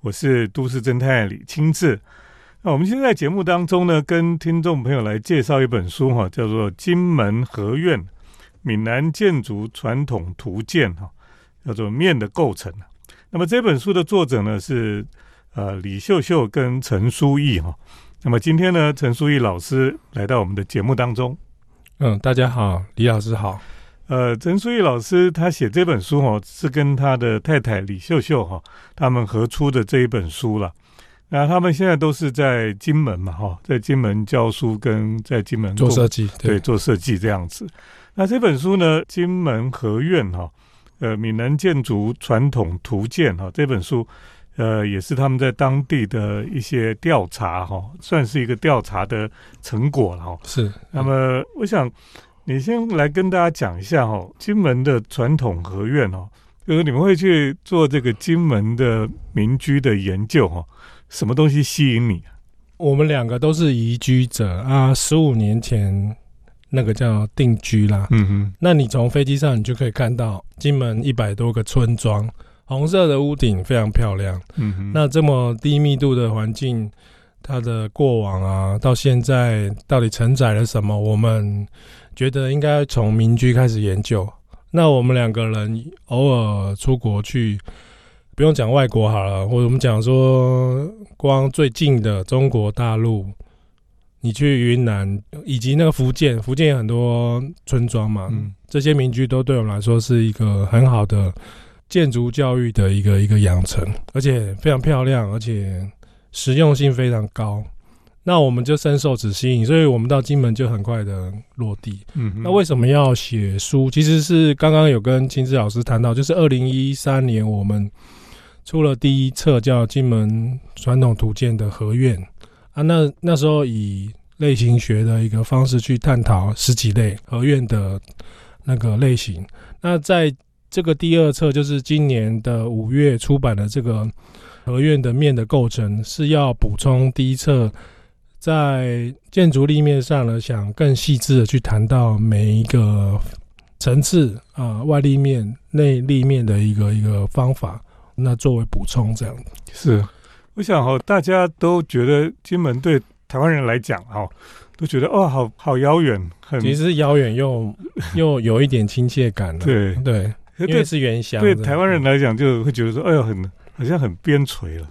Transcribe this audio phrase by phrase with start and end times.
[0.00, 2.00] 我是都市侦探李清志。
[2.62, 8.06] 那我们现在节目当中呢，跟听众朋友来介绍一本书哈，叫做《金门合院：
[8.62, 11.10] 闽南建筑传统图鉴》哈，
[11.66, 12.72] 叫做“面的构成”。
[13.30, 15.04] 那么这本书的作者呢是
[15.54, 17.74] 呃李秀秀跟陈书义哈。
[18.22, 21.36] 那么今天呢，陈书义老师来到我们的节目当中。
[21.98, 23.60] 嗯，大家好，李老师好。
[24.08, 28.58] 呃，陈书义老师他写这本书哦，是跟他的太太李秀秀哈
[28.96, 30.72] 他们合出的这一本书了。
[31.28, 37.66] 那他们现在都是在金门嘛哈，在金门教书跟在金门做设计，对，做设计这样子。
[38.14, 40.50] 那这本书呢，《金门合院》哈，
[41.00, 44.08] 呃，闽南建筑传统图鉴哈，这本书
[44.56, 49.30] 呃也是他们在当地的一些调查哈，算是一个调查的
[49.60, 50.38] 成果了哈。
[50.44, 50.72] 是。
[50.90, 51.90] 那么我想。
[52.48, 56.26] 你先来跟大家讲一下哦，金门的传统合院哦，
[56.66, 60.64] 就是你们会去做这个金门的民居的研究哦，
[61.10, 62.22] 什么东西吸引你？
[62.78, 66.16] 我们两个都是移居者啊，十五年前
[66.70, 68.08] 那个叫定居啦。
[68.12, 72.26] 嗯哼，那你从飞机上你就可以看到金门一百多个村庄，
[72.64, 74.40] 红色的屋顶非常漂亮。
[74.56, 76.90] 嗯哼，那这么低密度的环境，
[77.42, 80.98] 它的过往啊，到现在到底承载了什么？
[80.98, 81.66] 我们
[82.18, 84.28] 觉得应该从民居开始研究。
[84.72, 87.56] 那我们两个人偶尔出国去，
[88.34, 90.84] 不用讲外国好了，或者我们讲说，
[91.16, 93.24] 光最近的中国大陆，
[94.20, 98.28] 你去云南以及那个福建，福建有很多村庄嘛，
[98.66, 101.32] 这些民居都对我们来说是一个很好的
[101.88, 105.88] 建筑教育的一个一个养成，而且非常漂亮，而且
[106.32, 107.62] 实用性非常高。
[108.28, 112.00] 那我们就深受此吸引，所以我们到金门就很快的落地。
[112.12, 113.90] 嗯，那为什么要写书？
[113.90, 117.90] 其实是刚刚有跟金志老师谈到，就是二零一三年我们
[118.66, 122.22] 出了第一册叫《金门传统图鉴》的合院
[122.74, 122.82] 啊。
[122.82, 127.98] 那那时候以类型学的一个方式去探讨十几类合院的
[128.62, 129.42] 那个类型。
[129.80, 130.30] 那在
[130.68, 134.06] 这个第二册，就是今年的五月出版的这个
[134.66, 137.72] 合院的面的构成，是要补充第一册。
[138.48, 143.20] 在建筑立面上呢，想更细致的去谈到每一个
[143.78, 147.78] 层次啊，外立面、内立面的一个一个方法，
[148.14, 149.36] 那作为补充这样
[149.70, 150.02] 是，
[150.54, 152.98] 我想哈，大家都觉得金门对
[153.28, 154.26] 台湾人来讲哈，
[154.78, 157.70] 都觉得哦，好好遥远，很其实遥远又
[158.14, 161.38] 又有一点亲切感了对对，因为是原乡。
[161.42, 163.44] 对台湾人来讲，就会觉得说，哎呦，很
[163.76, 164.88] 好像很边陲了。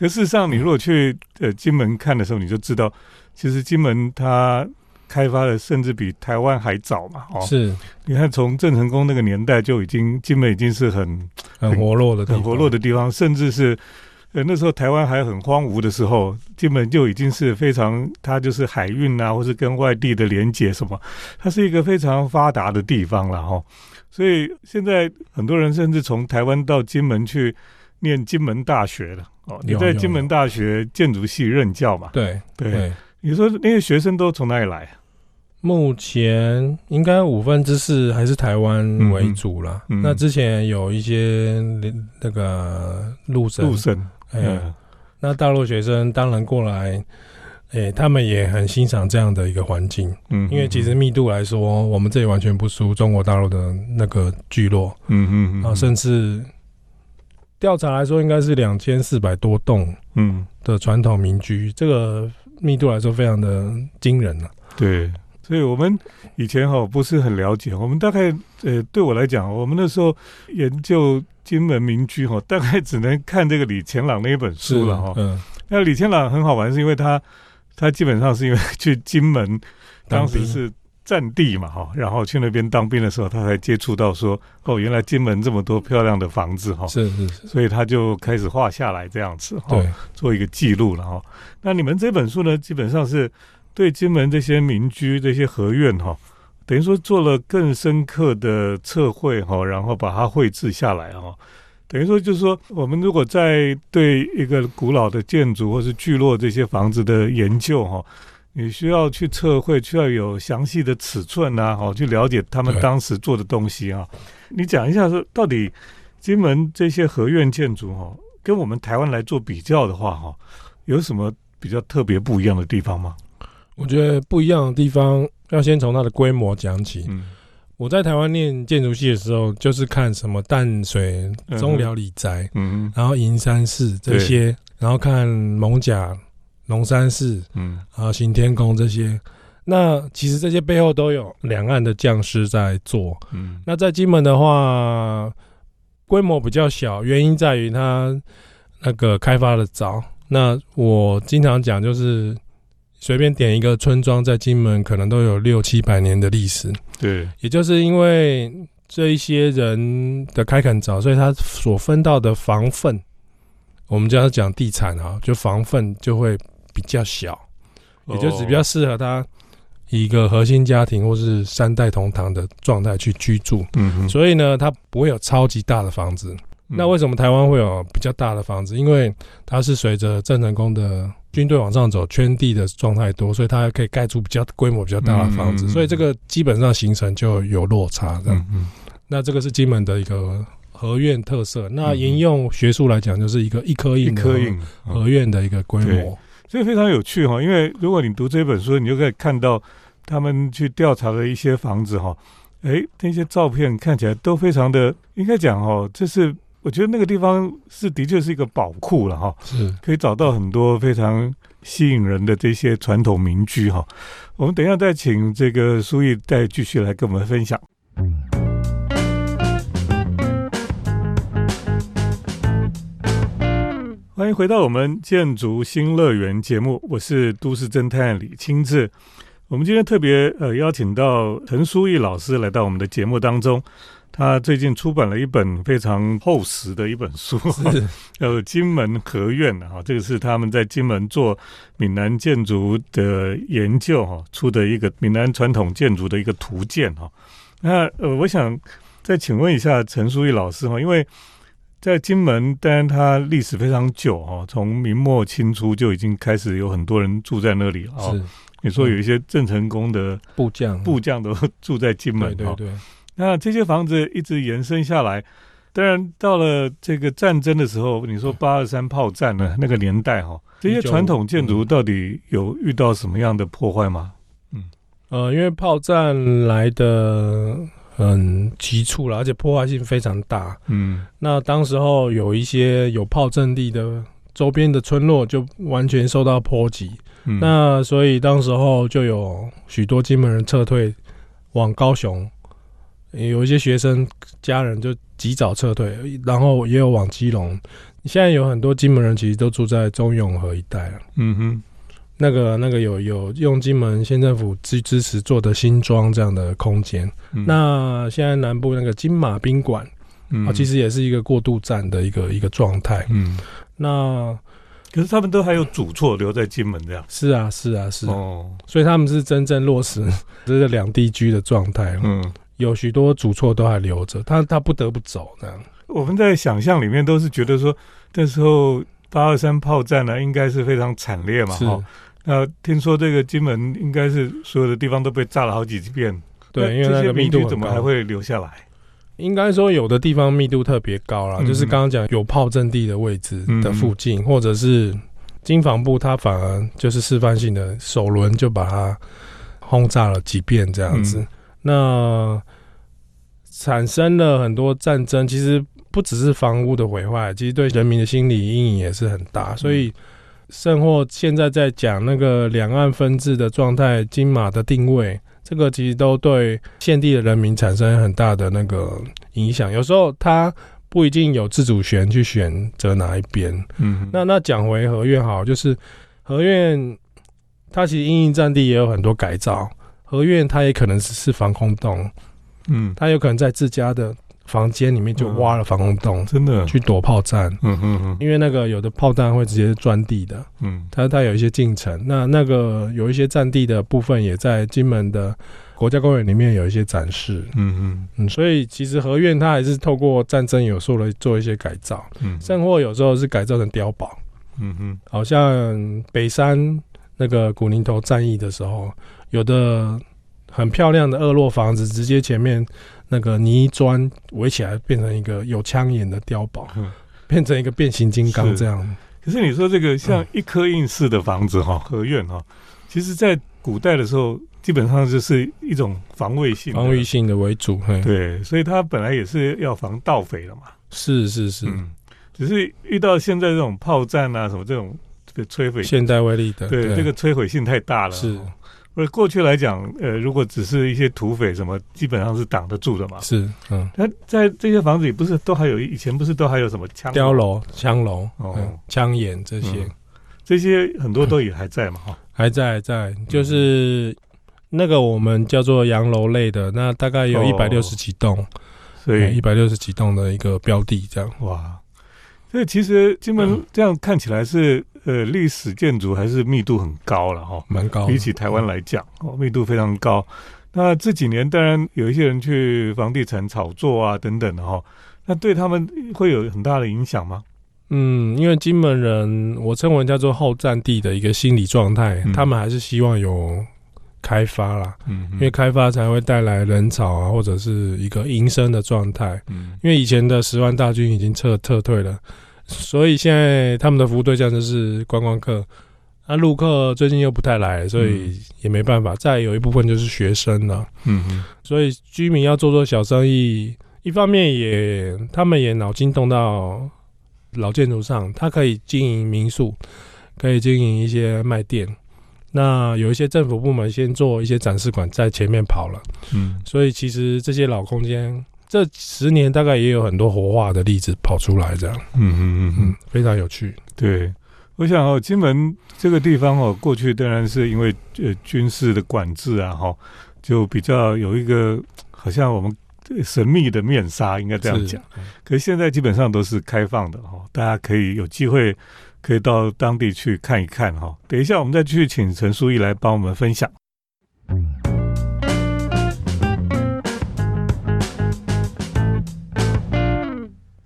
[0.00, 2.90] 可事实上，你如果去呃金门看的时候，你就知道，
[3.34, 4.66] 其实金门它
[5.06, 7.26] 开发的甚至比台湾还早嘛。
[7.34, 7.70] 哦，是，
[8.06, 11.28] 你看从郑成功那个年代就已经金门已经是很
[11.58, 13.76] 很活络的很活络的地方，甚至是
[14.32, 20.98] 呃那时候台湾还很荒芜的时候，金门就已经是非常它就是海运啊，或是跟外地的连接什么，
[21.38, 23.62] 它是一个非常发达的地方了哈。
[24.10, 27.54] 所以现在很多人甚至从台湾到金门去
[28.00, 29.24] 念金门大学了。
[29.62, 32.10] 你在金门大学建筑系任教嘛？
[32.12, 34.88] 对对，你说那些学生都从哪里来？
[35.60, 39.82] 目前应该五分之四还是台湾为主了。
[39.88, 41.60] 那之前有一些
[42.20, 44.58] 那个陆生，陆生，哎，
[45.18, 47.04] 那大陆学生当然过来，
[47.72, 50.14] 哎，他们也很欣赏这样的一个环境。
[50.30, 54.96] 嗯，因为其实密度来说，我们这里完全不输中国大陆的那个聚落。
[55.08, 56.40] 嗯嗯嗯，啊，甚至。
[57.60, 62.28] 调查来说，应该是两千四百多栋，嗯，的传统民居，这个
[62.58, 64.50] 密度来说非常的惊人了。
[64.76, 65.12] 对，
[65.42, 65.96] 所以我们
[66.36, 70.16] 以前哈不是很了解，我们大概呃，对我来讲，我们那时候
[70.48, 75.12] 研究金门民居哈， 大概只能看这个李乾朗那一本书了哈。
[75.16, 75.38] 嗯，
[75.68, 77.20] 那李乾朗很好玩，是因为他
[77.76, 79.60] 他基本上是因为去金门，
[80.08, 80.72] 当时是。
[81.10, 89.76] 战地嘛，哈，然后去那边当兵的时候，他才接触到说，哦，原来金门这么多漂亮的房子，哈，是是是，所以他就开始画下来这样子，哈，
[90.14, 91.20] 做一个记录了，哈。
[91.62, 93.28] 那你们这本书呢，基本上是
[93.74, 96.16] 对金门这些民居、这些合院，哈，
[96.64, 101.34] 等于说做了更深刻的测绘，哈，然后把它绘制下来，哈，
[101.88, 108.04] 等于说就是说，我们如果在对一个古老的建筑或是聚落这些房子的研究，哈。
[108.60, 114.06] 你需要去测绘，需要有详细的尺寸啊，好去了解他们当时做的东西啊。
[114.50, 115.72] 你讲一下说，到底
[116.20, 120.34] 金门这些合院建筑哈，跟我们台湾来做比较的话哈，
[120.84, 123.16] 有什么比较特别不一样的地方吗？
[123.76, 127.06] 我觉得不一样的地方要先从它的规模讲起。
[127.08, 127.24] 嗯，
[127.78, 136.14] 我在台湾念建筑系的时候，就是看什么淡水、中寮理宅，嗯，然后银山寺这些，然后看蒙甲、
[136.70, 139.20] 龙山寺，嗯，啊，行天宫这些。
[139.64, 143.14] 那其实这些背后都有两岸的匠师在做。
[143.32, 145.30] 嗯，那在金门的话，
[146.06, 148.18] 规模比较小，原因在于它
[148.80, 150.02] 那个开发的早。
[150.28, 152.34] 那我经常讲就是。
[153.02, 156.70] 随便点一个村庄，在金门可能都有六七百年的历史。
[156.98, 158.52] 对，也就是因为
[158.86, 163.00] 这一些人的开垦早，所以他所分到的房份，
[163.86, 166.36] 我们就要讲地产啊，就房份就会
[166.80, 167.38] 比较小，
[168.06, 169.24] 也就是比较适合他
[169.90, 173.64] 一个核心家庭或是三代同堂的状态去居住。
[173.76, 176.36] 嗯，所以呢，它不会有超级大的房子。
[176.66, 178.76] 那为什么台湾会有比较大的房子？
[178.76, 179.12] 因为
[179.44, 181.10] 它是随着郑成功的。
[181.32, 188.20] 军队往上走，圈地的状态多，所以它可以盖出比较规模比较大的房子，所以这个基本上形成就有落差。
[188.24, 188.46] 这样，
[189.06, 191.68] 那这个是金门的一个合院特色。
[191.68, 196.18] 那沿用学术来讲，就是一个一颗印、一颗印合院的一个规模，
[196.50, 197.40] 所以非常有趣哈。
[197.40, 199.62] 因为如果你读这本书，你就可以看到
[200.04, 202.14] 他们去调查的一些房子哈，
[202.62, 206.34] 哎，那些照片看起来都非常的，应该讲哈，这是。
[206.62, 213.82] 我觉得那个地方是的确是一个宝库了哈，是可以找到很多非常吸引人的这些传统民居哈。
[214.36, 217.58] 我们等一下再请这个苏毅再继续来跟我们分享。
[224.20, 228.90] 欢迎回到我们建筑新乐园节目，我是都市侦探李清志。
[229.48, 233.62] 我们今天特别呃邀请到陈书玉老师来到我们的节目当中。
[234.12, 237.38] 他最近出版了一本非常厚实的一本书，
[238.20, 241.38] 叫《金门合院》的哈，这个是他们在金门做
[241.78, 247.10] 闽南建筑的研究哈出的一个闽南传统建筑的一个图鉴哈。
[247.62, 248.60] 那呃，我想
[249.02, 251.06] 再请问一下陈书义老师哈，因为
[251.80, 258.12] 在金门，当然它历史非常久哈，从明末清初就已经开始有很多人住在那里啊。
[258.12, 258.22] 是，
[258.60, 262.68] 你说有一些郑成功的部将，部将都住在金门，对对。
[263.14, 265.24] 那这些房子一直延伸下来，
[265.72, 274.12] 当然到了这个战争的时候，你说八二三炮战呢那个年代哈，这些传统建筑到底有遇到什么样的破坏吗？
[274.52, 274.64] 嗯，
[275.08, 277.56] 呃，因为炮战来的
[278.08, 280.56] 很急促了，而且破坏性非常大。
[280.66, 284.02] 嗯，那当时候有一些有炮阵地的
[284.34, 286.90] 周边的村落就完全受到波及。
[287.24, 290.94] 嗯那所以当时候就有许多金门人撤退
[291.52, 292.28] 往高雄。
[293.12, 294.06] 有一些学生
[294.40, 295.92] 家人就及早撤退，
[296.24, 297.58] 然后也有往基隆。
[298.04, 300.98] 现在有很多金门人其实都住在中永和一带了。
[301.16, 301.62] 嗯哼，
[302.20, 307.10] 那个那个有有用金门县政府支支持做的新庄这样的空间。
[307.32, 309.84] 那现在南部那个金马宾馆，
[310.46, 313.06] 啊，其实也是一个过渡站的一个一个状态。
[313.08, 313.36] 嗯，
[313.76, 314.38] 那
[314.92, 317.04] 可是他们都还有主错留在金门这样。
[317.08, 318.06] 是啊，是啊，是。
[318.06, 320.04] 哦，所以他们是真正落实
[320.44, 321.98] 这个两地居的状态。
[322.02, 322.22] 嗯。
[322.58, 325.58] 有许多主错都还留着，他他不得不走这样。
[325.86, 327.74] 我们在想象里面都是觉得说，
[328.12, 331.54] 那时候八二三炮战呢，应该是非常惨烈嘛。
[331.56, 331.82] 哈，
[332.24, 336.22] 那听说这个金门应该是所有的地方都被炸了好几遍。
[336.52, 338.50] 对，因为那个密度怎么还会留下来？
[339.16, 344.94] 应该说有的地方密度特别高了，就是刚刚讲有炮阵地的位置的附近，或者是
[345.42, 348.98] 金防部，它反而就是示范性的首轮就把它
[349.60, 351.26] 轰炸了几遍这样子。
[351.62, 352.40] 那
[353.50, 359.54] 产生了很多战争，其实不只是房屋的毁坏，其实对人民的心理阴影也是很大。
[359.54, 359.92] 所以，
[360.50, 368.90] 甚或现在在讲那个两岸分治的状态，金马的定位，这个其实都对现地的人民产生很大的那个
[369.34, 369.70] 影响。
[369.72, 370.52] 有时候他
[370.88, 373.52] 不一定有自主权去选择哪一边。
[373.78, 375.76] 嗯，那那讲回合院好，就是
[376.22, 376.98] 合院，
[377.72, 379.70] 它其实因应战地也有很多改造。
[380.04, 382.10] 合院它也可能是是防空洞，
[382.68, 384.12] 嗯，它有可能在自家的
[384.50, 386.66] 房间里面就挖了防空洞，真的。
[386.66, 395.32] 去躲炮弹，嗯嗯嗯，因为那个有的炮弹会直接钻地的，嗯，它它有一些进程，那那个有一些占地的部分也在金门的
[395.76, 398.08] 国家公园里面有一些展示，嗯嗯。
[398.16, 404.18] 嗯，所以其实合院它还是透过战争有做了做一些改造，嗯，甚或有时候是改造成碉堡，
[404.58, 406.80] 嗯哼，好像北山
[407.16, 408.90] 那个古宁头战役的时候。
[409.30, 409.96] 有的
[410.50, 412.64] 很漂亮的二落房子，直接前面
[413.08, 416.68] 那个泥砖围起来，变成一个有枪眼的碉堡，
[417.26, 418.96] 变成一个变形金刚这样。
[419.22, 422.42] 可是你说这个像一颗印式的房子哈，合院哈，
[422.88, 427.80] 其实在古代的时候，基本上就是一种防卫性、防御性的为主。
[428.02, 430.62] 对，所以它本来也是要防盗匪的嘛。
[430.90, 431.66] 是是是，
[432.32, 438.14] 只是遇到现在这种炮战啊，什么这种这个摧毁，现代威力的，对这个摧毁性太大了。
[438.14, 438.38] 是，
[439.08, 443.20] 过去来讲，呃，如果只是一些土匪什么，基本上是挡得住的嘛。
[443.20, 448.56] 是，嗯，那在这些房子里，不是都还有以前不是都还有什么枪碉楼、枪楼、哦，
[448.88, 449.88] 枪眼这些，
[450.44, 454.16] 这些很多都也还在嘛，哈，还在在，就是
[454.68, 458.46] 那个我们叫做洋楼类的，那大概有一百六十几栋。
[459.02, 461.30] 所以一百六十几栋的一个标的，这样。
[461.40, 461.74] 哇。
[462.52, 468.06] 所以其实金门这样看起来是呃历史建筑还是密度很高了哈，蛮高。
[468.06, 470.26] 比起台湾来讲，哦，密度非常高。
[470.72, 474.82] 那这几年当然有一些人去房地产炒作啊等等的哈，
[475.26, 477.42] 那对他们会有很大的影响吗？
[477.90, 483.64] 嗯，因为金门人我称为叫做后战地的一个心理状态，他们还是希望有。
[484.22, 489.40] 开发啦，嗯，因为开发才会带来人潮啊，或者是一个营生的状态。
[489.48, 492.18] 嗯，因为以前的十万大军已经撤撤退了，
[492.70, 495.64] 所以现在他们的服务对象就是观光客。
[496.26, 499.16] 那陆客最近又不太来，所以也没办法。
[499.16, 503.74] 再有一部分就是学生了，嗯嗯，所以居民要做做小生意，
[504.04, 506.88] 一方面也他们也脑筋动到
[507.54, 509.74] 老建筑上，他可以经营民宿，
[510.38, 511.88] 可以经营一些卖店。
[512.52, 516.00] 那有一些政府部门先做一些展示馆在前面跑了，
[516.32, 523.74] 嗯，所以其实这些老空间这十年大概也有很多活化的例子跑出来，这样，嗯嗯嗯嗯，非常有趣。
[523.96, 524.32] 对，
[524.76, 529.92] 我想哦，金门这个地方哦，过去当然是因为呃军事的管制啊，哈，
[530.40, 532.72] 就比较有一个好像我们
[533.24, 535.02] 神秘的面纱，应该这样讲。
[535.42, 538.74] 可是现在基本上都是开放的哈，大家可以有机会。
[539.22, 541.14] 可以到当地去看一看哈。
[541.28, 543.70] 等一下，我们再去请陈书义来帮我们分享。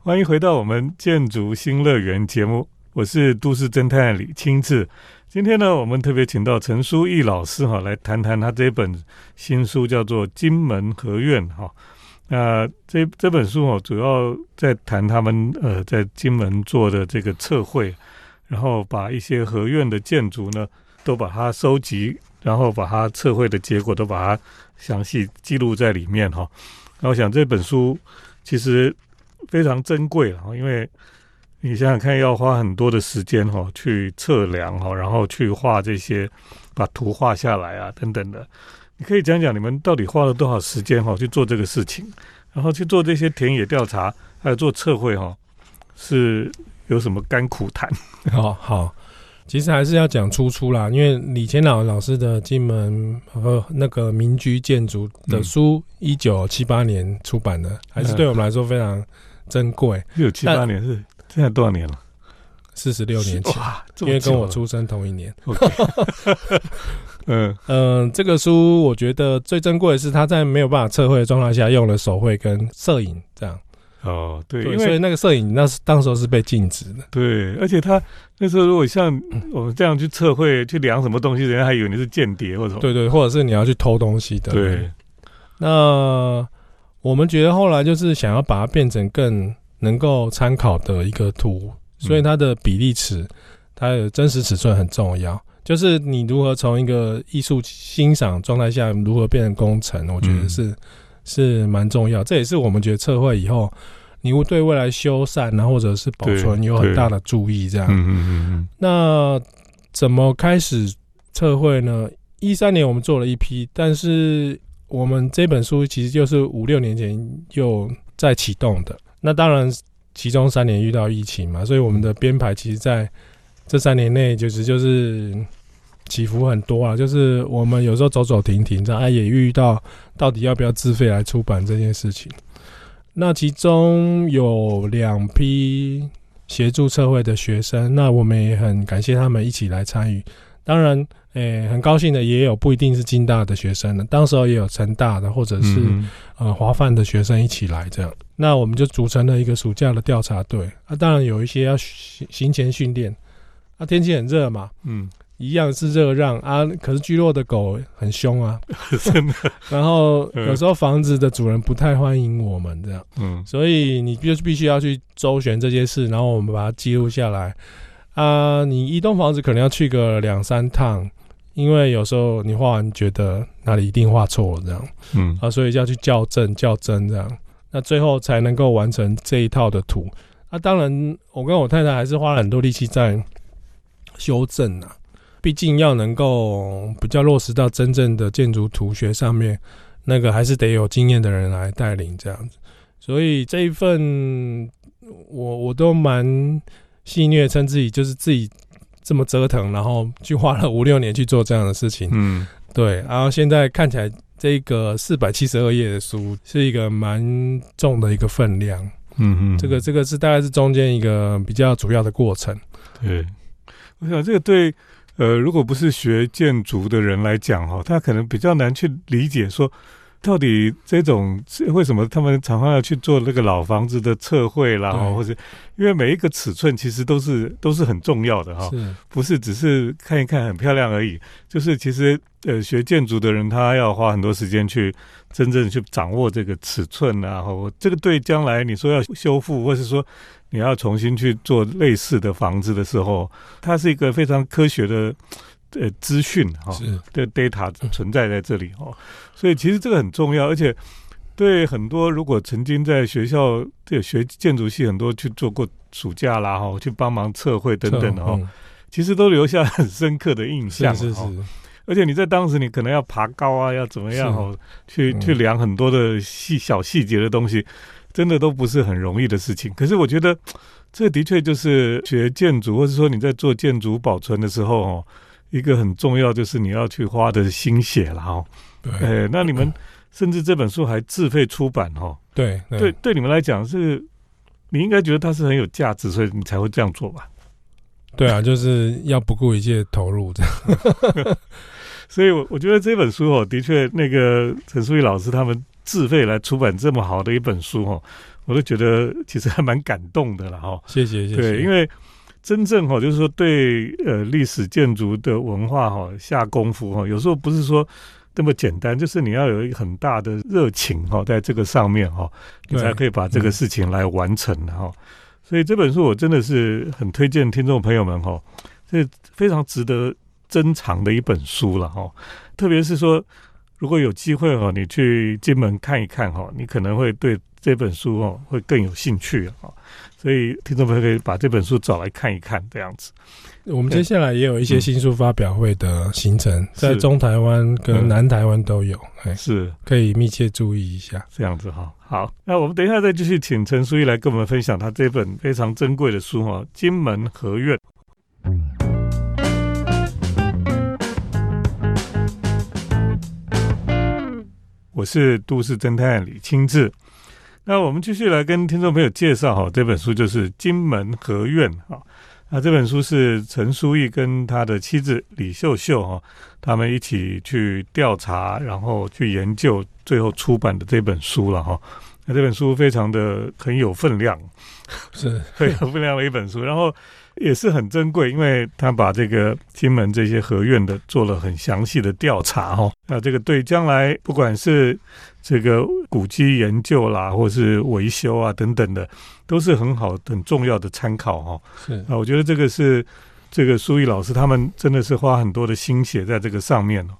[0.04, 4.86] 欢迎回到我们建筑新乐园节目，我是都市侦探李清志。
[5.30, 9.02] 今天呢，我们特别请到陈书义老师哈，来谈谈他这本
[9.34, 11.70] 新书，叫做《金门合院》哈。
[12.28, 17.94] 那这这本书哦，主要在谈他们呃在金门做的这个测绘。
[18.46, 20.68] 然后把一些合院的建筑呢，
[21.02, 24.42] 都把它收集，然后把它测绘的结果都把它
[24.76, 26.46] 详细记录在里面哈。
[27.00, 27.98] 那我想这本书
[28.44, 28.94] 其实
[29.54, 30.90] 非常珍贵哈，因为
[31.60, 36.28] 你想想看，要花很多的时间哈去测量哈，然后去画这些，
[36.74, 38.44] 把图画下来啊等等的。
[38.96, 42.04] 你可以讲讲你们到底花了多少时间哈去做这个事情，
[42.52, 45.36] 然后去做这些田野调查，还有做测绘哈，
[45.94, 46.50] 是。
[46.88, 47.90] 有什么甘苦谈？
[48.36, 48.94] 哦好，
[49.46, 50.90] 其实还是要讲出处啦。
[50.90, 59.02] 因为李乾老老师的《金门和那个民居建筑》的书，一九七八年出版的，还是对我们来说非常
[59.48, 60.02] 珍贵。
[60.16, 61.98] 一九七八年是现在多少年了？
[62.74, 63.62] 四十六年前，
[64.00, 65.32] 因为跟我出生同一年。
[67.26, 73.58] 嗯嗯，这个书我觉得最珍贵的是，他在没有办法测绘的状态下，用了手绘跟摄影这样。
[74.02, 77.04] 哦，对，所以那个摄影那是当时候是被禁止的。
[77.10, 78.02] 对，而且他
[78.38, 79.18] 那时候如果像
[79.52, 82.80] 我们这样去测绘、去量什么东西，人家还以为你是间谍或者什么。
[82.80, 84.52] 对对，或者是你要去偷东西的。
[84.52, 84.90] 对。
[85.58, 86.46] 那
[87.04, 93.28] 我们觉得后来就是想要把它变成更能够参考的一个图，所以它的比例尺、
[93.74, 95.38] 它的真实尺寸很重要。
[95.62, 100.74] 就是你如何从一个艺术欣赏状态下，如何变成工程，我觉得是。
[101.26, 103.72] 是蛮重要，这也是我们觉得测绘以后，
[104.20, 107.66] 你会对未来修缮啊，或者是保存有很大的注意。
[107.66, 109.40] 这样，嗯嗯嗯那
[109.90, 110.86] 怎么开始
[111.32, 112.10] 测绘呢？
[112.40, 114.60] 一三年我们做了一批，但是
[114.94, 117.18] 我们这本书其实就是五六年前
[117.52, 118.96] 又在启动的。
[119.20, 119.70] 那当然，
[120.14, 123.08] 其中三年遇到疫情嘛，所以我们的编排其实在
[123.66, 125.34] 这三年内就是就是。
[126.06, 129.82] 起伏很多啊，就是我们有时候走走停停，这样也遇到
[130.18, 132.30] 到底要不要自费来出版这件事情。
[133.14, 136.06] 那其中有两批
[136.46, 140.22] 协助测绘的学生，那我们也很感谢他们一起来参与。
[140.62, 145.80] 当然，诶，很高兴的也有不一定是金大的学生的，当时候也有成大的或者是
[146.38, 148.12] 呃华范的学生一起来这样。
[148.36, 150.68] 那我们就组成了一个暑假的调查队。
[150.86, 153.14] 啊，当然有一些要行行前训练。
[153.76, 155.08] 啊，天气很热嘛，嗯。
[155.36, 158.58] 一样是热让啊，可是居落的狗很凶啊，
[159.02, 159.34] 真的。
[159.68, 167.52] 然后 有时候房子的主人不太欢迎我们这样，嗯，所以你就必须要去周旋这些事，然后我们把它记录下来
[168.14, 168.64] 啊。
[168.64, 171.10] 你一栋房子可能要去个两三趟，
[171.54, 177.38] 因为有时候你画完觉得哪里一定画错了这样，嗯啊，所以要去校正校正这样，
[177.70, 180.06] 那最后才能够完成这一套的图。
[180.50, 183.20] 那当然，我跟我太太还是花了很多力气在
[184.16, 184.96] 修正啊，
[185.40, 189.58] 毕竟要能够比较落实到真正的建筑图学上面，
[190.04, 192.58] 那个还是得有经验的人来带领这样子。
[193.00, 194.70] 所以这一份
[195.28, 196.24] 我我都蛮
[197.04, 198.48] 戏谑，称自己就是自己
[199.04, 202.08] 这么折腾，然后去花了五六年去做这样的事情。
[202.12, 203.02] 嗯，对。
[203.02, 207.22] 然后现在看起来，这个四百七十二页的书是一个蛮
[207.76, 208.82] 重的一个分量。
[209.18, 212.58] 嗯嗯，这个这个是大概是中间一个比较主要的过程。
[213.00, 213.24] 对，
[213.98, 214.74] 我想这个对
[215.18, 219.70] 呃，如果不是学建筑的人来讲哈，他可能比较难去理解说。
[220.24, 221.38] 到底这种
[221.68, 225.36] 为什么他们常常要去做那个老房子的测绘啦，或者
[225.76, 228.70] 因为每一个尺寸其实都是都是很重要的哈，
[229.10, 231.20] 不是只是看一看很漂亮而已。
[231.46, 234.90] 就是其实呃学建筑的人他要花很多时间去
[235.30, 240.04] 真正去掌握这个尺寸啊，或这个对将来你说要修复，或是说
[240.48, 245.14] 你要重新去做类似的房子的时候，它是一个非常科学的。
[245.80, 246.72] 呃，资讯哈，
[247.12, 248.96] 的 data 存在在这里哈，
[249.34, 250.72] 所以其实这个很重要，而且
[251.34, 258.38] 对很多如果曾经在学校对学建筑系很多去做过暑假啦哈，去帮忙测绘等等的哈，
[258.88, 261.22] 其实都留下很深刻的印象是是是，
[261.86, 264.54] 而且你在当时你可能要爬高啊，要怎么样哈，
[264.86, 267.66] 去去量很多的细小细节的东西，
[268.12, 269.74] 真的都不是很容易的事情。
[269.74, 270.38] 可是我觉得
[270.92, 275.04] 这的确就是学建筑，或者说你在做建筑保存的时候哦。
[275.54, 278.44] 一个很重要就是你要去花的心血了哈，
[278.82, 279.72] 对，那你们
[280.10, 284.04] 甚至这本书还自费出版哈，对对，对你们来讲是，
[284.70, 287.28] 你应该觉得它是很有价值，所以你才会这样做吧？
[288.16, 291.38] 对啊，就是要不顾一切投入这样，
[292.10, 298.02] 所以，我我觉得这本书哦，的确，那个陈淑仪老师他们自费来出版这么好的一本书哦，
[298.46, 300.80] 我都觉得其实还蛮感动的了哈。
[300.88, 301.88] 谢谢谢谢，对，因为。
[302.44, 307.88] 真正哈，就是说对呃历史建筑的文化哈下功夫哈，有时候不是说
[308.34, 312.30] 那么简单，就是你要有一个很大的热情哈，在这个上面哈，
[312.68, 314.92] 你才可以把这个事情来完成哈。
[315.42, 318.38] 所以这本书我真的是很推荐听众朋友们哈，
[318.90, 319.02] 这
[319.32, 320.14] 非常值得
[320.46, 322.10] 珍藏的一本书了哈。
[322.58, 323.24] 特别是说，
[323.84, 329.68] 如果有机会哈，你去金门看一看哈，你可能会对这本书哦会更有兴趣啊。
[330.16, 333.12] 所以听众朋友可以把这本书找来看一看，这样子。
[333.64, 338.98] 我们接下来也有一些新书发表会的行程，在中台湾跟南台湾都有，
[339.36, 341.22] 是可以密切注意一下。
[341.28, 347.78] 这样子哈，好，那我们等一下再继续请陈书义来跟我们分享他这本非常珍贵的书哈，《金门合院》。
[354.94, 356.90] 我是都市侦探李清志。
[357.64, 362.00] 那我们继续来跟听众朋友介绍哈，这本书就是《金门合院》哈。
[362.50, 366.22] 那这本书是陈淑义跟他的妻子李秀秀哈，
[366.60, 371.76] 他们一起去调查，然后去研究，最后出版的这本书了哈。
[372.26, 374.38] 那这本书非常的很有分量，
[375.12, 376.94] 是 很有分量的一本书，然后
[377.36, 382.92] 也是很珍贵，因为他把这个金门这些合院的做了很详细的调查哦。
[383.06, 384.98] 那这个对将来不管是
[385.42, 389.08] 这个古迹研究啦，或是维修啊等等的，
[389.46, 391.60] 都是很好很重要的参考哈。
[391.84, 393.04] 是啊，我觉得这个是
[393.50, 397.14] 这个苏毅老师他们真的是花很多的心血在这个上面哦。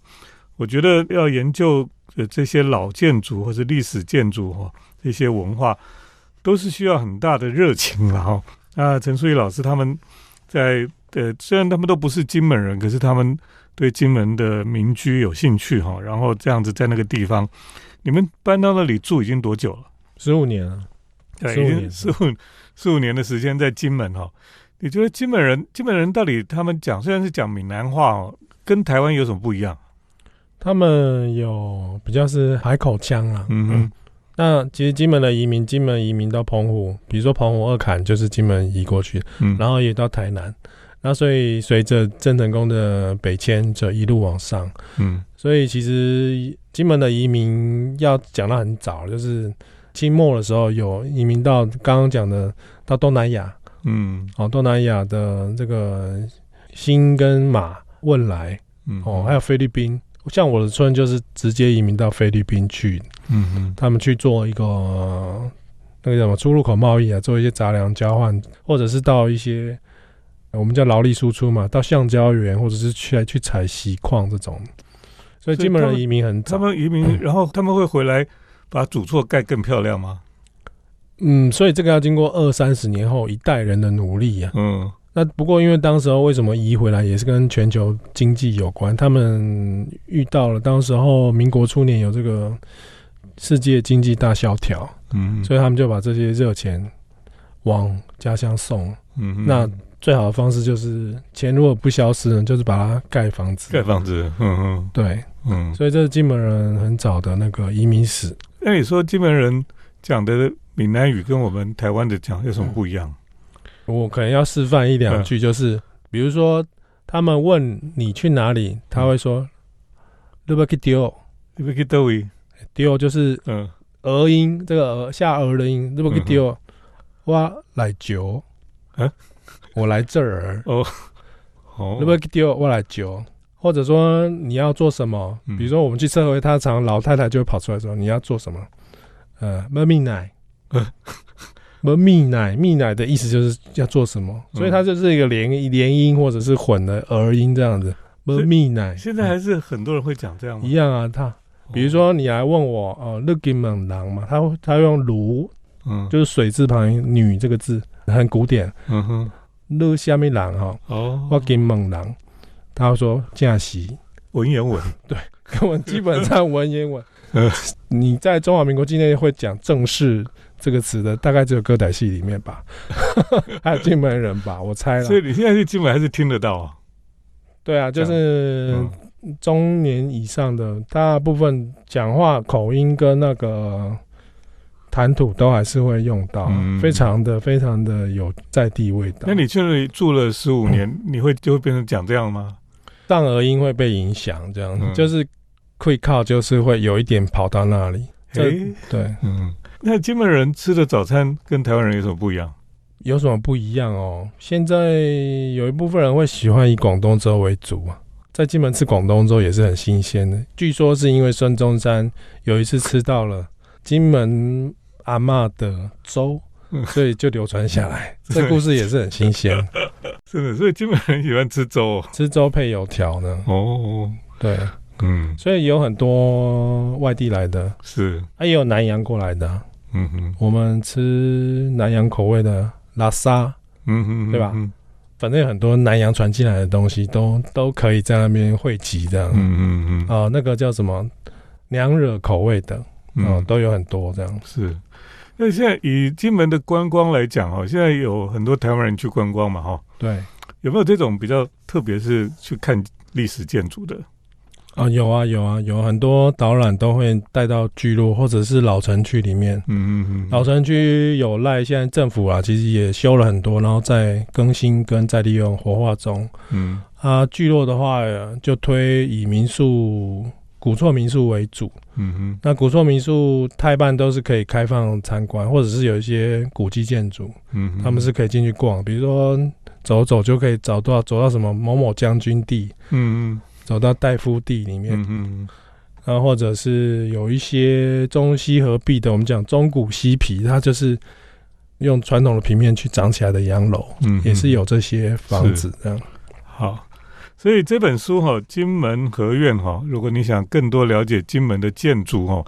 [0.57, 1.87] 我觉得要研究
[2.29, 4.71] 这些老建筑或是历史建筑哈。
[5.03, 5.77] 这些文化
[6.43, 8.43] 都是需要很大的热情了哈。
[8.75, 9.99] 那陈淑仪老师他们
[10.49, 13.39] 在呃，虽然他们都不是金门人，可是他们
[13.75, 16.01] 对金门的民居有兴趣哈。
[16.01, 17.49] 然后这样子在那个地方，
[18.03, 19.85] 你们搬到那里住已经多久了？
[20.17, 20.83] 十五年了，
[21.39, 22.35] 对，已经十五
[22.75, 24.29] 十五年的时间在金门哈。
[24.81, 29.77] 你觉得金门人金门人到底他们讲虽然是讲闽南话哦，跟台湾有什么不一样？
[30.65, 33.93] 他们有比较是海口腔啊，嗯哼。
[34.37, 40.53] 那其实金门的移民，金门移民到澎湖，比如说澎湖二坎就是金门移过去，嗯，然后也到台南，
[41.03, 49.53] 那所以随着郑成功的北迁，就一路往上，嗯，所以其实金门的移民要讲到很早，就是
[49.93, 52.53] 清末的时候有移民到刚刚讲的
[52.87, 56.19] 到东南亚，嗯，哦，东南亚的这个
[56.73, 60.01] 新跟马汶莱，嗯，哦，还有菲律宾。
[60.31, 65.51] 像我的村就是直接移民到菲律宾去，嗯嗯，他们去做一个
[66.03, 69.79] 那个什么出入口贸易啊，做一些杂粮交换，或者是到一些
[70.53, 74.61] 我们叫劳力输出嘛，到橡胶园或者是去来去采锡矿这种。
[75.41, 78.27] 所以金门人移民很早，他们移民， 然后他们会回来
[78.71, 80.21] 把主厝盖更漂亮吗？
[81.19, 84.51] 嗯，所以这个要经过二三十年后一代人的努力呀。
[84.55, 88.97] 嗯，那不过因为当时候为什么移回来，也是跟全球经济有关。
[88.97, 92.53] 他们遇到了当时候民国初年有这个
[93.39, 96.85] 世界经济大萧条，嗯，所以他们就把这些热钱
[97.63, 98.93] 往家乡送。
[99.17, 103.73] 嗯，那最好的方式就是钱如果不消失呢，就是把它盖房子。
[103.73, 108.37] 盖房子，嗯嗯，对，嗯，所以这是金门人很早的那个移民史。
[108.61, 109.65] 那你说金门人
[110.03, 110.53] 讲的？
[110.77, 113.15] 闽南语跟我们台湾的讲有什么不一样？
[113.87, 116.65] 我可能要示范一两句，就是比如说，
[117.07, 119.49] 他们问你去哪里，他会说
[120.47, 121.15] l u b k i d o
[121.57, 122.11] l u b k i d o
[122.75, 123.69] d o 就是嗯，
[124.03, 125.95] 儿音，这个下儿的音。
[125.97, 126.57] L u b k i d o
[127.25, 128.43] 我来九，
[128.97, 129.11] 嗯，
[129.75, 130.63] 我来这儿。
[130.67, 130.85] 哦，
[131.77, 131.99] 哦。
[132.01, 133.23] L u b k i d o 我来九，
[133.57, 135.39] 或者说你要做什么？
[135.59, 138.61] 比如说我们去社会，他常老太太就会跑出来说你要做什么？
[139.41, 140.31] 呃，妈咪奶。
[141.87, 147.95] 么蜜奶，蜜奶的意思就是要做什么，所以它就是一个连连音或者是混的儿音这样子。
[148.23, 150.67] 么蜜奶，现在还是很多人会讲这样吗？
[150.67, 151.35] 一样啊，他
[151.75, 155.51] 比如说你来问我哦，look in 猛狼嘛，他他用卢，
[155.85, 158.73] 嗯，就是水字旁女这个字，很古典。
[158.89, 159.31] 嗯哼
[159.69, 162.15] ，look 下面狼哈，哦，look in 猛狼，
[162.75, 163.95] 他说假席
[164.33, 167.05] 文言文， 对，跟我基本上 文言文。
[167.89, 170.25] 你在中华民国境内会讲正式。
[170.65, 172.65] 这个词的大概只有歌仔戏里面吧，
[173.63, 175.05] 还有金门人吧，我猜了。
[175.05, 176.73] 所以你现在去金门还是听得到啊？
[177.63, 178.75] 对啊，就是
[179.43, 183.95] 中年以上的大部分讲话口音跟那个
[184.91, 186.51] 谈吐都还是会用到，
[186.81, 189.25] 非常的非常的有在地味道。
[189.27, 192.57] 那你去那里住了十五年， 你会就会变成讲这样吗？
[193.07, 195.27] 上颚音会被影响，这样就是
[195.77, 198.07] 会靠，就是会有一点跑到那里。
[198.33, 199.55] 对对，嗯。
[199.87, 202.51] 那金门人吃的早餐跟台湾人有什么不一样？
[203.01, 204.27] 有什么不一样哦？
[204.39, 204.93] 现在
[205.55, 208.01] 有一部分人会喜欢以广东粥为主啊，
[208.33, 210.43] 在金门吃广东粥也是很新鲜的。
[210.57, 212.11] 据说是因为孙中山
[212.45, 213.47] 有一次吃到了
[213.83, 216.41] 金门阿妈的粥，
[216.87, 218.17] 所以就流传下来。
[218.25, 219.55] 这故事也是很新鲜，
[220.27, 220.57] 是的。
[220.57, 223.39] 所以金门人喜欢吃粥，吃粥配油条呢。
[223.47, 224.57] 哦，对。
[225.03, 229.61] 嗯，所以有很多外地来的，是，也有南洋过来的，
[229.95, 233.55] 嗯哼，我们吃南洋口味的拉沙，
[233.87, 234.53] 嗯哼，对吧？
[235.17, 241.09] 反正有很多南洋传进来的东西，都都可以在那边汇集这样，嗯嗯嗯，哦，那个叫什么？
[241.69, 242.77] 娘惹口味的，
[243.15, 244.41] 哦，都有很多这样。
[244.45, 244.77] 是，
[245.37, 250.23] 那现在以金门的观光来讲，哈，现在有很多台湾人去观光嘛，哈，对，
[250.61, 253.97] 有没有这种比较特别是去看历史建筑的？
[254.75, 259.57] 啊，有啊，有啊，有很多导览都会带到聚落或者是老城区里面。
[259.69, 266.29] 嗯嗯嗯，老城区有赖现在政府啊，其实也修了很多，然后在更新跟再利用活化中。
[266.51, 268.03] 嗯，啊，聚落的话
[268.43, 270.25] 就推以民宿、
[270.59, 271.71] 古厝民宿为主。
[271.97, 279.39] 嗯哼，那古厝民宿太半都是可以开放参观，或者是有一些古迹建筑，嗯，他们是可以进去逛，比如说
[279.85, 282.69] 走走就可以找到走到什么某某将军地。
[282.91, 283.41] 嗯嗯。
[283.65, 285.49] 走到戴夫地里面，嗯，
[286.05, 290.99] 然后或者是有一些中西合璧的，我们讲中古西皮，它就是
[291.79, 296.01] 用传统的平面去长起来的洋楼，嗯，也是有这些房子这样。
[296.45, 296.87] 好，
[297.37, 302.45] 所以这本书哈，《金门合院》哈，如果你想更多了解金门的建筑哈。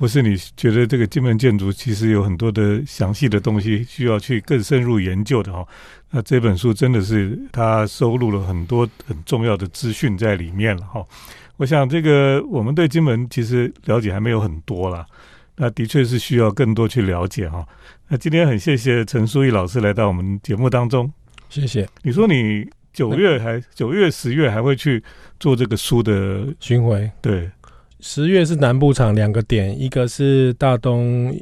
[0.00, 5.68] 或是你觉得这个金门建筑其实有很多的详细的东西需要去更深入研究的哈，
[6.10, 11.06] 那这本书真的是它收录了很多很重要的资讯在里面了哈。
[11.58, 15.04] 我想这个我们对金门其实了解还没有很多啦，
[15.56, 17.62] 那的确是需要更多去了解哈。
[18.08, 21.12] 那今天很谢谢陈书义老师来到我们节目当中，
[21.50, 21.86] 谢谢。
[22.02, 25.04] 你说你九月还九月十月还会去
[25.38, 27.10] 做这个书的巡回？
[27.20, 27.50] 对。
[28.00, 31.34] 十月是南部场两个点，一个是大东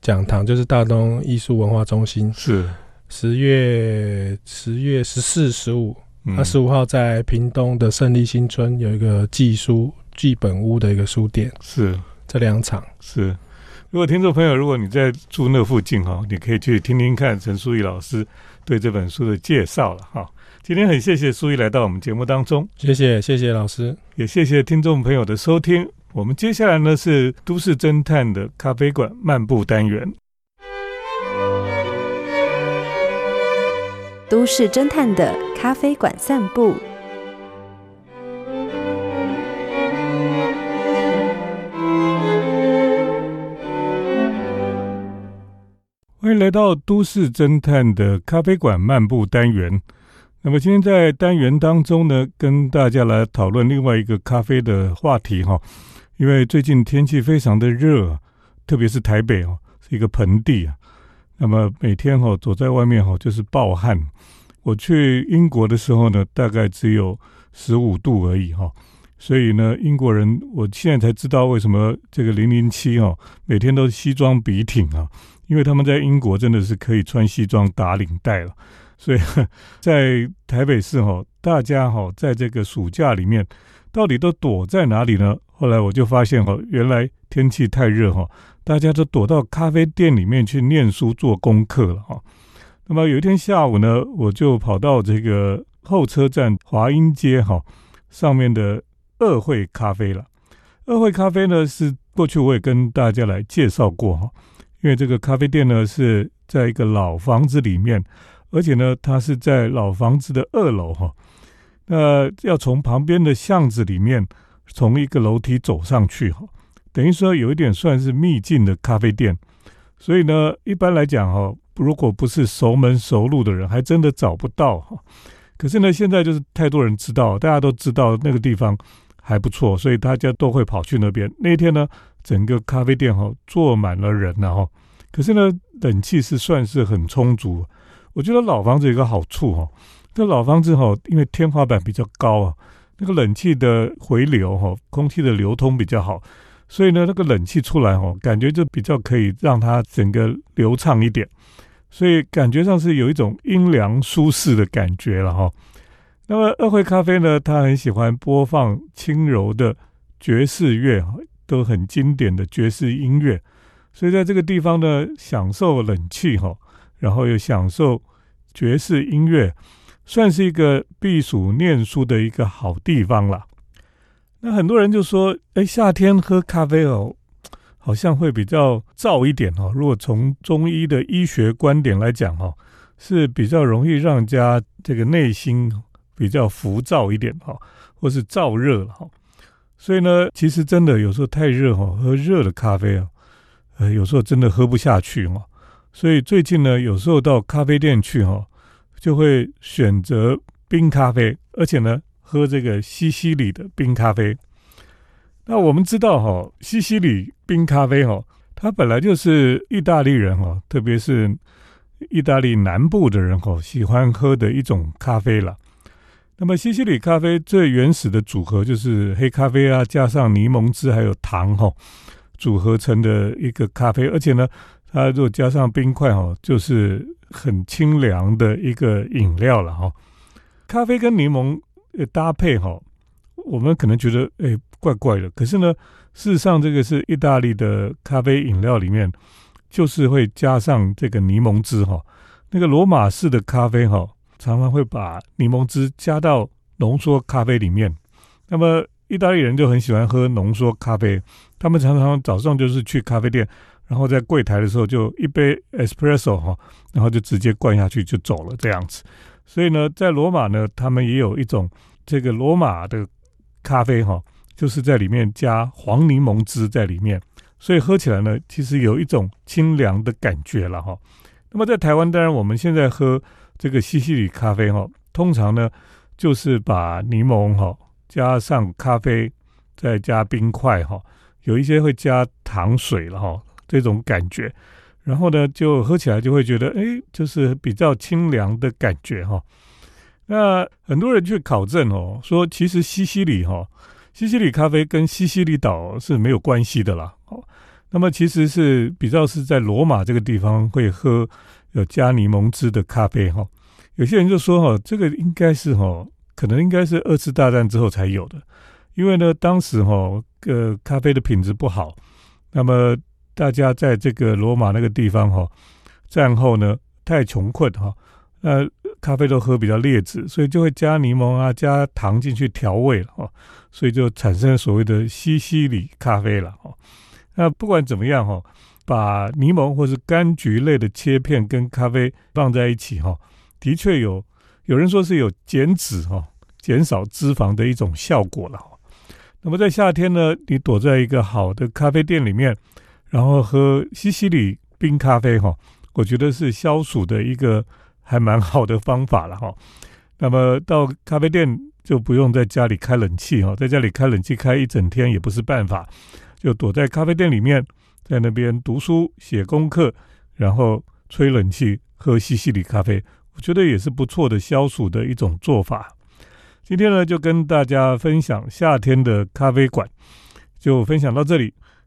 [0.00, 2.32] 讲堂，就是大东艺术文化中心。
[2.32, 2.68] 是
[3.08, 11.52] 十月十月十四、十五，那十五号在屏东的胜利新村有一个寄书寄本屋的一个书店。
[11.60, 13.36] 是这两场是。
[13.90, 18.26] 如果听众朋友，如果你在住那附近哈，你可以去听听看陈淑仪老师
[18.64, 20.26] 对这本书的介绍了哈。
[20.62, 25.88] 今天很谢谢淑仪来到我们节目当中，谢谢谢谢老师，也谢谢听众朋友的收听。
[26.16, 30.14] 我们接下来呢是都市侦探的咖啡馆漫步单元。
[34.30, 36.76] 都市侦探的咖啡馆散步。
[46.20, 49.82] 欢迎来到都市侦探的咖啡馆漫步单元。
[50.42, 55.60] 那么今天在单元当中呢，跟大家来讨论另外一个咖啡的话题哈。
[56.16, 58.18] 因为最近天气非常的热，
[58.66, 60.74] 特别是台北哦，是一个盆地啊。
[61.38, 64.00] 那么每天哈走在外面哈就是暴汗。
[64.62, 67.18] 我去英国的时候呢，大概只有
[67.52, 68.70] 十五度而已哈。
[69.18, 75.08] 所以呢，英国人我现在才知道为什么这个零零七哦每天都西装笔挺啊，
[75.48, 78.52] 因为他们在英国真的是可以穿西装打领带了。
[78.96, 79.18] 所以，
[79.80, 83.44] 在台北市哈，大家哈，在这个暑假里面，
[83.90, 85.36] 到底都躲在哪里呢？
[85.64, 88.28] 后来我就发现哈，原来天气太热哈，
[88.64, 92.20] 大家都躲到咖啡店里面去念书做功课了哈。
[92.86, 97.64] 那么有一天下午呢，我就跑到这个候车站华阴街哈
[98.10, 98.82] 上面的
[99.20, 100.26] 二会咖啡了。
[100.84, 104.28] 二会咖啡呢，是过去我也跟大家来介绍过哈，
[104.82, 108.04] 因为这个咖啡店呢是在一个老房子里面。
[108.50, 111.10] 而且呢，它是在老房子的二楼哈，
[111.86, 114.28] 那要从旁边的巷子里面，
[114.66, 116.44] 从一个楼梯走上去哈，
[116.92, 119.36] 等于说有一点算是秘境的咖啡店。
[119.98, 124.96] 所以呢，一般来讲哈，如果不是熟门熟路的人，还真的找不到哈。
[125.56, 128.76] 可是呢，现在就是太多人知道，大家都知道那个地方
[129.22, 131.32] 还不错，所以大家都会跑去那边。
[131.38, 131.86] 那天呢，
[132.22, 134.68] 整个咖啡店哈坐满了人了哈，
[135.12, 135.50] 可是呢，
[135.80, 137.64] 冷气是算是很充足。
[138.14, 139.68] 我觉得老房子有个好处哈，
[140.12, 142.54] 这老房子哈，因为天花板比较高啊，
[142.98, 146.22] 那个冷气的回流哈，空气的流通比较好，
[146.68, 151.28] 所以呢，那个冷气出来哈，感觉就比较可以让它整个流畅一点，
[151.90, 155.50] 所以感觉上是有一种阴凉舒适的感觉了哈。
[156.26, 159.76] 那么二会咖啡呢，他很喜欢播放轻柔的
[160.18, 161.04] 爵士乐，
[161.46, 163.42] 都很经典的爵士音乐，
[163.92, 166.56] 所以在这个地方呢，享受冷气哈。
[167.00, 168.00] 然后又享受
[168.54, 169.52] 爵士音乐，
[170.06, 173.44] 算是一个避暑念书的一个好地方了。
[174.40, 177.16] 那很多人就说：“哎，夏天喝咖啡哦，
[177.78, 179.72] 好像会比较燥一点哦。
[179.74, 182.52] 如果从中医的医学观点来讲哈，
[182.98, 185.72] 是比较容易让家这个内心
[186.14, 187.56] 比较浮躁一点哈，
[187.94, 189.08] 或是燥热了哈。
[189.78, 193.06] 所以呢，其实真的有时候太热哈，喝热的咖啡啊，
[193.78, 195.42] 呃，有时候真的喝不下去哦。
[195.92, 198.46] 所以最近呢，有时候到咖啡店去哈，
[199.04, 200.34] 就会选择
[200.66, 204.34] 冰咖啡，而且呢，喝这个西西里的冰咖啡。
[205.44, 211.36] 那我们知道哈，西西里冰咖啡哈，它本来就是意大利人哈，特别是
[212.08, 215.54] 意大利南部的人哈，喜欢喝的一种咖啡了。
[216.38, 221.70] 那么西西里咖啡最原始的组合就是黑咖啡啊，加上柠檬汁还有糖哈，
[222.38, 224.48] 组合成的一个咖啡，而且呢。
[224.94, 229.90] 它如果加上冰块哈，就是很清凉的一个饮料了哈。
[230.68, 231.60] 咖啡跟柠檬
[232.12, 232.80] 搭配哈，
[233.34, 235.74] 我们可能觉得哎怪怪的，可是呢，
[236.12, 239.10] 事实上这个是意大利的咖啡饮料里面，
[239.68, 242.00] 就是会加上这个柠檬汁哈。
[242.52, 247.92] 那个罗马式的咖啡哈，常常会把柠檬汁加到浓缩咖啡里面。
[248.46, 251.20] 那么意大利人就很喜欢喝浓缩咖啡，
[251.58, 253.48] 他们常常早上就是去咖啡店。
[253.86, 256.56] 然后在柜台的时候就一杯 espresso 哈，
[256.92, 259.02] 然后就直接灌下去就走了这样子。
[259.46, 261.68] 所以呢，在罗马呢，他们也有一种
[262.06, 263.06] 这个罗马的
[263.62, 264.22] 咖啡哈，
[264.56, 267.20] 就是在里面加黄柠檬汁在里面，
[267.58, 270.96] 所以喝起来呢，其实有一种清凉的感觉了哈。
[271.50, 273.22] 那么在台湾，当然我们现在喝
[273.58, 275.68] 这个西西里咖啡哈，通常呢
[276.16, 277.76] 就是把柠檬哈
[278.08, 279.30] 加上咖啡，
[279.76, 281.00] 再加冰块哈，
[281.42, 283.40] 有一些会加糖水了哈。
[283.66, 284.52] 这种感觉，
[285.02, 289.42] 然后呢，就喝起来就会觉得，哎，就是比较清凉的感觉哈。
[290.26, 293.68] 那很多人去考证哦，说其实西西里哈，
[294.14, 297.14] 西西里咖啡跟西西里岛是没有关系的啦。
[297.26, 297.42] 哦，
[297.90, 301.28] 那么其实是比较是在罗马这个地方会喝
[301.72, 303.46] 有加柠檬汁的咖啡哈。
[303.96, 308.40] 有些人就说哈，这个应该是哈，可能应该是二次大战之后才有的，
[308.94, 311.94] 因为呢，当时哈，呃，咖啡的品质不好，
[312.52, 312.96] 那么。
[313.34, 315.46] 大家在这个罗马那个地方哈，
[316.08, 317.92] 战后呢太穷困哈，
[318.40, 318.68] 那
[319.00, 323.28] 咖啡都喝比较劣质，所以就会加柠檬啊、加糖进去调味了哈，
[323.70, 326.72] 所以就产生所谓的西西里咖啡了哈。
[327.34, 328.40] 那不管怎么样哈，
[328.86, 333.18] 把柠檬或是柑橘类的切片跟咖啡放在一起哈，
[333.58, 334.24] 的确有
[334.66, 336.24] 有人说是有减脂哈、
[336.60, 338.58] 减少脂肪的一种效果了。
[339.42, 342.56] 那么在夏天呢，你躲在一个好的咖啡店里面，
[343.14, 345.54] 然后喝西西里冰咖啡哈，
[345.92, 347.64] 我觉得是消暑的一个
[348.02, 349.54] 还蛮好的方法了哈。
[350.18, 355.88] 那么到咖啡店就不用在家里开冷气哈，在家里开冷气开一整天也不是办法，
[356.40, 357.64] 就躲在咖啡店里面，
[358.02, 359.94] 在那边读书写功课，
[360.34, 363.00] 然后吹冷气喝西西里咖啡，
[363.36, 365.88] 我觉得也是不错的消暑的一种做法。
[366.64, 369.88] 今天呢，就跟大家分享夏天的咖啡馆，
[370.58, 371.54] 就分享到这里。